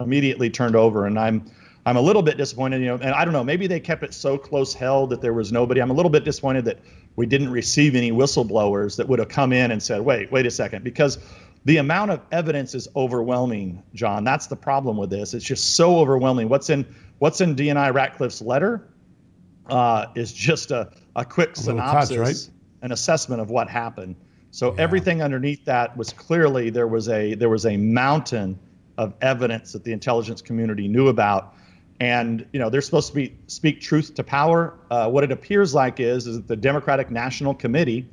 [0.00, 1.06] immediately turned over.
[1.06, 1.48] And I'm,
[1.86, 4.12] I'm a little bit disappointed, you know, and I don't know, maybe they kept it
[4.12, 5.80] so close held that there was nobody.
[5.80, 6.80] I'm a little bit disappointed that
[7.14, 10.50] we didn't receive any whistleblowers that would have come in and said, wait, wait a
[10.50, 11.18] second, because
[11.64, 14.24] the amount of evidence is overwhelming, John.
[14.24, 15.34] That's the problem with this.
[15.34, 16.48] It's just so overwhelming.
[16.48, 16.84] What's in
[17.20, 18.88] what's in DNI Ratcliffe's letter
[19.70, 22.50] uh, is just a, a quick touch, synopsis, right?
[22.82, 24.16] an assessment of what happened.
[24.54, 24.82] So Yeah.
[24.84, 28.56] everything underneath that was clearly there was a there was a mountain
[28.96, 31.54] of evidence that the intelligence community knew about.
[31.98, 34.74] And you know they're supposed to be speak truth to power.
[34.92, 38.06] Uh, what it appears like is is that the Democratic National Committee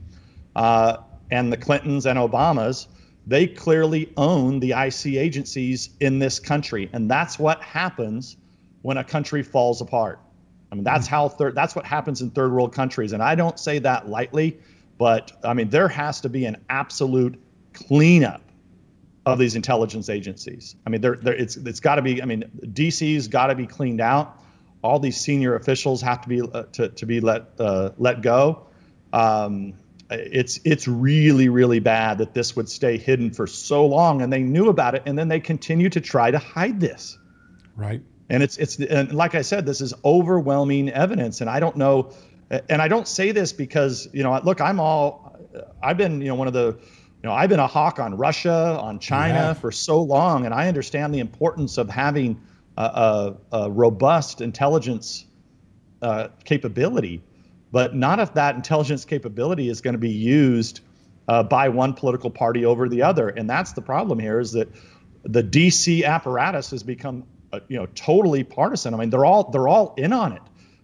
[0.55, 0.97] uh,
[1.29, 2.87] and the Clintons and Obamas
[3.27, 8.35] they clearly own the IC agencies in this country, and that's what happens
[8.81, 10.19] when a country falls apart.
[10.71, 11.53] I mean, that's how third.
[11.53, 14.57] That's what happens in third world countries, and I don't say that lightly.
[15.01, 17.41] But I mean, there has to be an absolute
[17.73, 18.43] cleanup
[19.25, 20.75] of these intelligence agencies.
[20.85, 22.21] I mean, there, there it's it's got to be.
[22.21, 24.37] I mean, DC's got to be cleaned out.
[24.83, 28.67] All these senior officials have to be uh, to, to be let uh, let go.
[29.11, 29.73] Um,
[30.11, 34.43] it's it's really really bad that this would stay hidden for so long, and they
[34.43, 37.17] knew about it, and then they continue to try to hide this
[37.75, 38.03] right.
[38.29, 42.13] and it's it's and like I said, this is overwhelming evidence, and I don't know,
[42.69, 45.35] and I don't say this because you know, look, I'm all,
[45.81, 48.77] I've been you know one of the, you know, I've been a hawk on Russia,
[48.81, 49.53] on China Yeah.
[49.53, 52.41] for so long, and I understand the importance of having
[52.77, 55.25] a, a, a robust intelligence
[56.01, 57.21] uh, capability,
[57.71, 60.81] but not if that intelligence capability is going to be used
[61.27, 64.67] uh, by one political party over the other, and that's the problem here is that
[65.23, 68.93] the DC apparatus has become uh, you know totally partisan.
[68.93, 70.41] I mean, they're all they're all in on it.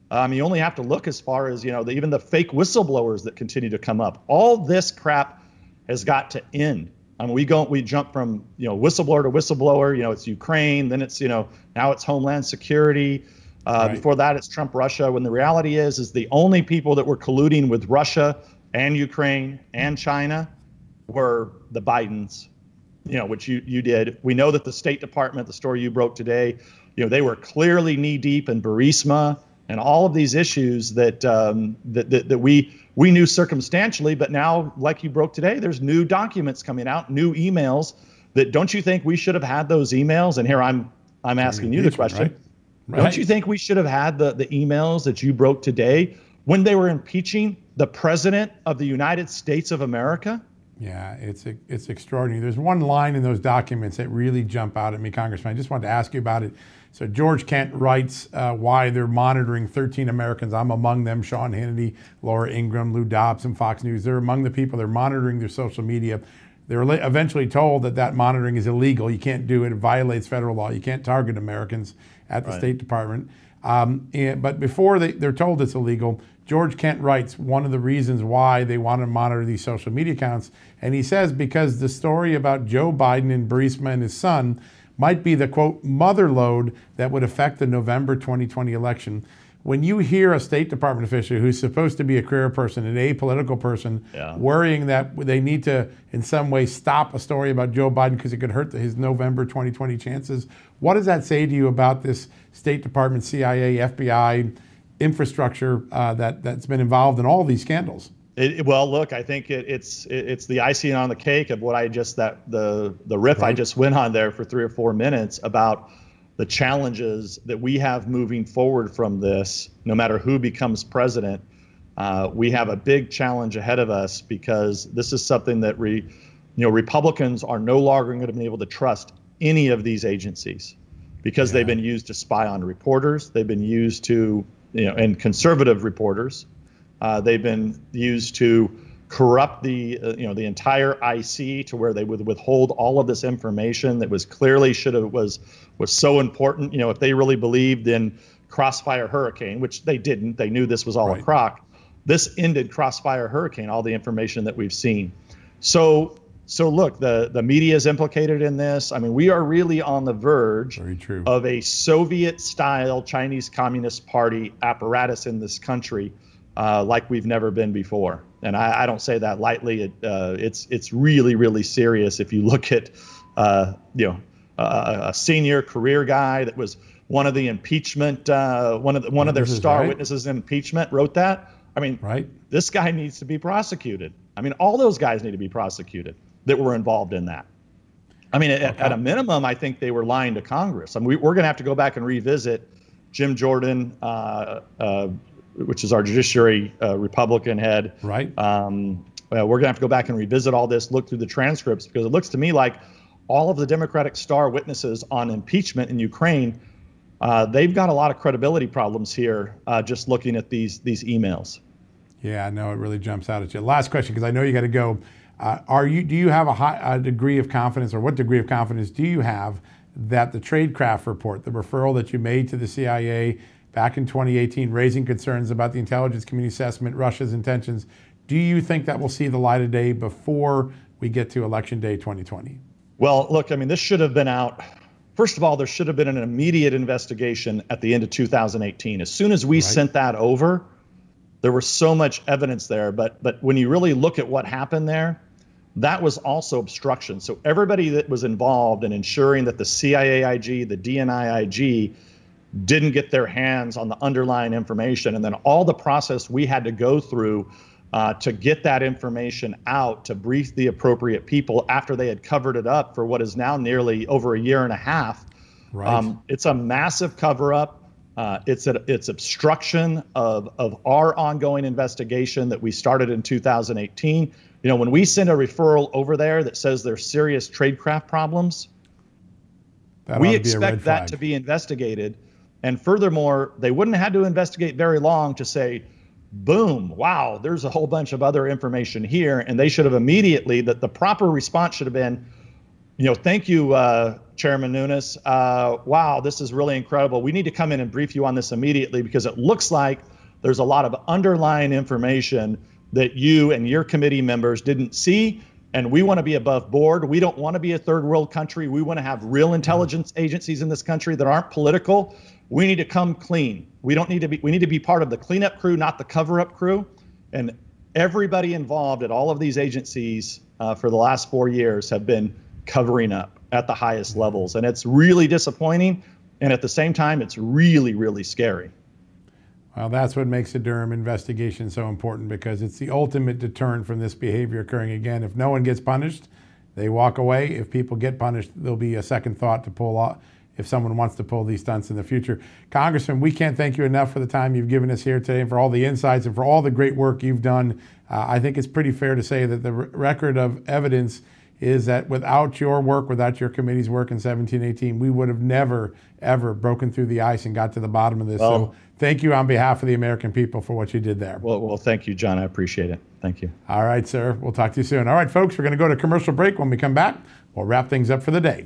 [0.09, 2.51] Um, you only have to look as far as you know the, even the fake
[2.51, 4.23] whistleblowers that continue to come up.
[4.27, 5.43] All this crap
[5.87, 6.91] has got to end.
[7.19, 9.95] I mean, we go we jump from you know whistleblower to whistleblower.
[9.95, 13.25] You know, it's Ukraine, then it's you know now it's Homeland Security.
[13.65, 13.95] Uh, right.
[13.95, 15.11] Before that, it's Trump Russia.
[15.11, 18.37] When the reality is, is the only people that were colluding with Russia
[18.73, 20.49] and Ukraine and China
[21.07, 22.47] were the Bidens.
[23.05, 24.19] You know, which you you did.
[24.21, 26.59] We know that the State Department, the story you broke today,
[26.95, 31.25] you know, they were clearly knee deep in Burisma and all of these issues that,
[31.25, 35.81] um, that, that, that we we knew circumstantially, but now, like you broke today, there's
[35.81, 37.93] new documents coming out, new emails.
[38.33, 40.37] That don't you think we should have had those emails?
[40.37, 40.91] And here I'm
[41.23, 42.23] I'm asking you the question.
[42.23, 42.37] Right?
[42.87, 43.03] Right.
[43.03, 46.63] Don't you think we should have had the, the emails that you broke today when
[46.63, 50.41] they were impeaching the president of the United States of America?
[50.79, 52.41] Yeah, it's it's extraordinary.
[52.41, 55.53] There's one line in those documents that really jump out at me, Congressman.
[55.53, 56.53] I just wanted to ask you about it.
[56.97, 60.51] So George Kent writes uh, why they're monitoring 13 Americans.
[60.51, 61.21] I'm among them.
[61.21, 64.03] Sean Hannity, Laura Ingraham, Lou Dobbs, and Fox News.
[64.03, 64.79] They're among the people.
[64.79, 66.19] They're monitoring their social media.
[66.67, 69.11] They're eventually told that that monitoring is illegal.
[69.11, 69.73] You can't do it.
[69.73, 70.71] It violates federal law.
[70.71, 71.93] You can't target Americans
[72.31, 72.57] at the right.
[72.57, 73.29] State Department.
[73.63, 77.79] Um, and, but before they, they're told it's illegal, George Kent writes one of the
[77.79, 80.49] reasons why they want to monitor these social media accounts.
[80.81, 84.59] And he says because the story about Joe Biden and Burisma and his son
[84.97, 89.25] might be the quote mother lode that would affect the November 2020 election.
[89.63, 92.95] When you hear a State Department official who's supposed to be a career person, an
[92.95, 94.37] apolitical person, yeah.
[94.37, 98.31] worrying that they need to, in some way, stop a story about Joe Biden because
[98.31, 100.47] it could hurt his November 2020 chances,
[100.79, 104.57] what does that say to you about this State Department, CIA, FBI
[104.99, 108.11] infrastructure uh, that, that's been involved in all these scandals?
[108.37, 111.59] It, well, look, I think it, it's it, it's the icing on the cake of
[111.59, 113.49] what I just that the the riff right.
[113.49, 115.89] I just went on there for three or four minutes about
[116.37, 119.69] the challenges that we have moving forward from this.
[119.85, 121.41] No matter who becomes president,
[121.97, 126.03] uh, we have a big challenge ahead of us because this is something that we,
[126.03, 126.11] you
[126.57, 130.75] know, Republicans are no longer going to be able to trust any of these agencies
[131.23, 131.53] because yeah.
[131.53, 133.31] they've been used to spy on reporters.
[133.31, 136.45] They've been used to, you know, and conservative reporters
[137.01, 138.71] uh, they've been used to
[139.09, 143.07] corrupt the uh, you know the entire IC to where they would withhold all of
[143.07, 145.39] this information that was clearly should have was
[145.77, 146.73] was so important.
[146.73, 150.85] You know, if they really believed in Crossfire Hurricane, which they didn't, they knew this
[150.85, 151.21] was all right.
[151.21, 151.65] a crock.
[152.05, 155.11] This ended Crossfire Hurricane, all the information that we've seen.
[155.59, 158.91] So so look, the the media is implicated in this.
[158.91, 160.79] I mean, we are really on the verge
[161.25, 166.13] of a Soviet-style Chinese Communist Party apparatus in this country
[166.57, 168.23] uh, like we've never been before.
[168.41, 169.83] And I, I don't say that lightly.
[169.83, 172.19] It, uh, it's it's really really serious.
[172.19, 172.89] If you look at
[173.37, 174.21] uh, you know
[174.57, 179.11] a, a, senior career guy that was one of the impeachment uh, one of the,
[179.11, 179.87] one of their star right.
[179.87, 181.51] witnesses in impeachment wrote that.
[181.75, 182.27] I mean, right.
[182.49, 184.11] this guy needs to be prosecuted.
[184.35, 186.15] I mean, all those guys need to be prosecuted
[186.45, 187.45] that were involved in that.
[188.33, 188.63] I mean, okay.
[188.63, 190.95] at, at, a minimum, I think they were lying to Congress.
[190.95, 192.67] I mean, we, are going to have to go back and revisit
[193.11, 195.07] Jim Jordan, uh, uh,
[195.57, 197.93] which is our judiciary uh, Republican head.
[198.03, 198.37] Right.
[198.37, 201.25] Um, we're going to have to go back and revisit all this, look through the
[201.25, 202.75] transcripts, because it looks to me like
[203.27, 206.59] all of the Democratic star witnesses on impeachment in Ukraine,
[207.19, 211.03] uh, they've got a lot of credibility problems here uh, just looking at these these
[211.03, 211.59] emails.
[212.21, 213.61] Yeah, no, it really jumps out at you.
[213.61, 214.99] Last question, because I know you got to go.
[215.39, 216.03] Uh, are you?
[216.03, 219.03] Do you have a high a degree of confidence, or what degree of confidence do
[219.03, 219.61] you have
[219.95, 223.39] that the Tradecraft report, the referral that you made to the CIA?
[223.77, 227.85] Back in 2018, raising concerns about the intelligence community assessment, Russia's intentions.
[228.25, 231.79] Do you think that will see the light of day before we get to Election
[231.79, 232.57] Day 2020?
[232.97, 234.63] Well, look, I mean, this should have been out.
[235.15, 238.99] First of all, there should have been an immediate investigation at the end of 2018.
[238.99, 239.63] As soon as we right.
[239.63, 240.65] sent that over,
[241.41, 242.91] there was so much evidence there.
[242.91, 245.21] But but when you really look at what happened there,
[245.75, 247.19] that was also obstruction.
[247.19, 251.95] So everybody that was involved in ensuring that the CIAIG, the DNI IG,
[252.65, 255.15] didn't get their hands on the underlying information.
[255.15, 257.51] And then all the process we had to go through
[257.93, 262.57] uh, to get that information out to brief the appropriate people after they had covered
[262.57, 265.25] it up for what is now nearly over a year and a half.
[265.71, 265.87] Right.
[265.87, 267.83] Um, it's a massive cover up.
[268.15, 274.33] Uh, it's a, it's obstruction of, of our ongoing investigation that we started in 2018.
[274.63, 278.69] You know, when we send a referral over there that says there's serious tradecraft problems,
[280.05, 282.17] that we expect that to be investigated
[282.63, 285.83] and furthermore, they wouldn't have had to investigate very long to say,
[286.31, 289.39] boom, wow, there's a whole bunch of other information here.
[289.39, 292.25] And they should have immediately, that the proper response should have been,
[292.97, 295.17] You know, thank you, uh, Chairman Nunes.
[295.23, 297.21] Uh, wow, this is really incredible.
[297.21, 299.99] We need to come in and brief you on this immediately because it looks like
[300.41, 302.57] there's a lot of underlying information
[302.93, 305.41] that you and your committee members didn't see.
[305.77, 307.07] And we want to be above board.
[307.07, 308.67] We don't want to be a third world country.
[308.67, 312.15] We want to have real intelligence agencies in this country that aren't political.
[312.49, 313.71] We need to come clean.
[313.83, 315.99] We don't need to be, we need to be part of the cleanup crew, not
[315.99, 316.87] the cover up crew.
[317.31, 317.55] And
[317.93, 322.33] everybody involved at all of these agencies uh, for the last four years have been
[322.65, 324.55] covering up at the highest levels.
[324.55, 326.01] And it's really disappointing.
[326.41, 328.71] And at the same time, it's really, really scary.
[329.77, 333.99] Well, that's what makes the Durham investigation so important because it's the ultimate deterrent from
[333.99, 335.23] this behavior occurring again.
[335.23, 336.27] If no one gets punished,
[336.73, 337.49] they walk away.
[337.49, 340.17] If people get punished, there'll be a second thought to pull off
[340.57, 342.41] if someone wants to pull these stunts in the future.
[342.71, 345.49] Congressman, we can't thank you enough for the time you've given us here today and
[345.49, 347.79] for all the insights and for all the great work you've done.
[348.09, 351.21] Uh, I think it's pretty fair to say that the r- record of evidence
[351.59, 355.93] is that without your work, without your committee's work in 1718, we would have never,
[356.21, 358.39] ever broken through the ice and got to the bottom of this.
[358.39, 361.39] Well, so thank you on behalf of the American people for what you did there.
[361.41, 362.37] Well, well, thank you, John.
[362.37, 362.99] I appreciate it.
[363.21, 363.51] Thank you.
[363.67, 364.37] All right, sir.
[364.39, 365.07] We'll talk to you soon.
[365.07, 366.59] All right, folks, we're going to go to commercial break.
[366.59, 367.17] When we come back,
[367.55, 368.65] we'll wrap things up for the day.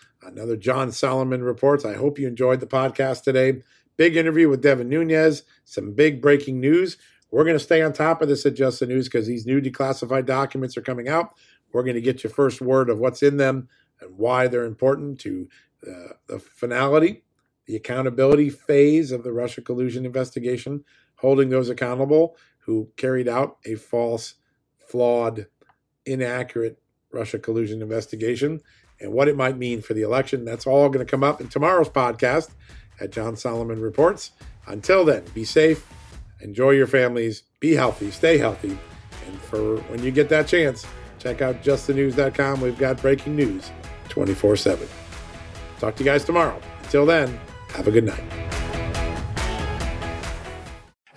[0.23, 1.85] another John Solomon reports.
[1.85, 3.61] I hope you enjoyed the podcast today.
[3.97, 6.97] Big interview with Devin Nunes, some big breaking news.
[7.29, 9.61] We're going to stay on top of this at Just the News because these new
[9.61, 11.33] declassified documents are coming out.
[11.71, 13.69] We're going to get your first word of what's in them
[14.01, 15.47] and why they're important to
[15.87, 17.23] uh, the finality,
[17.65, 20.83] the accountability phase of the Russia collusion investigation,
[21.15, 24.35] holding those accountable who carried out a false,
[24.77, 25.47] flawed,
[26.05, 26.79] inaccurate
[27.11, 28.61] Russia collusion investigation
[29.01, 30.45] and what it might mean for the election.
[30.45, 32.51] That's all going to come up in tomorrow's podcast
[32.99, 34.31] at John Solomon Reports.
[34.67, 35.87] Until then, be safe,
[36.39, 38.77] enjoy your families, be healthy, stay healthy.
[39.27, 40.85] And for when you get that chance,
[41.19, 42.61] check out justthenews.com.
[42.61, 43.71] We've got breaking news
[44.09, 44.87] 24 7.
[45.79, 46.61] Talk to you guys tomorrow.
[46.83, 47.39] Until then,
[47.69, 48.23] have a good night.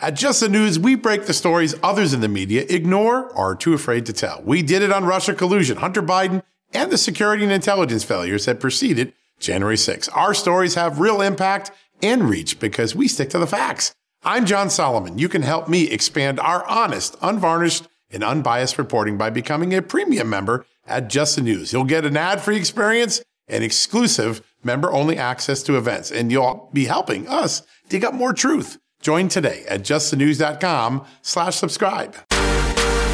[0.00, 3.54] At Just the News, we break the stories others in the media ignore or are
[3.54, 4.42] too afraid to tell.
[4.44, 6.42] We did it on Russia collusion, Hunter Biden,
[6.74, 10.08] and the security and intelligence failures that preceded January 6.
[10.08, 11.70] Our stories have real impact
[12.02, 13.94] and reach because we stick to the facts.
[14.22, 15.18] I'm John Solomon.
[15.18, 20.30] You can help me expand our honest, unvarnished, and unbiased reporting by becoming a premium
[20.30, 21.72] member at Just the News.
[21.72, 27.28] You'll get an ad-free experience and exclusive member-only access to events, and you'll be helping
[27.28, 28.78] us dig up more truth.
[29.02, 32.16] Join today at justthenews.com slash subscribe.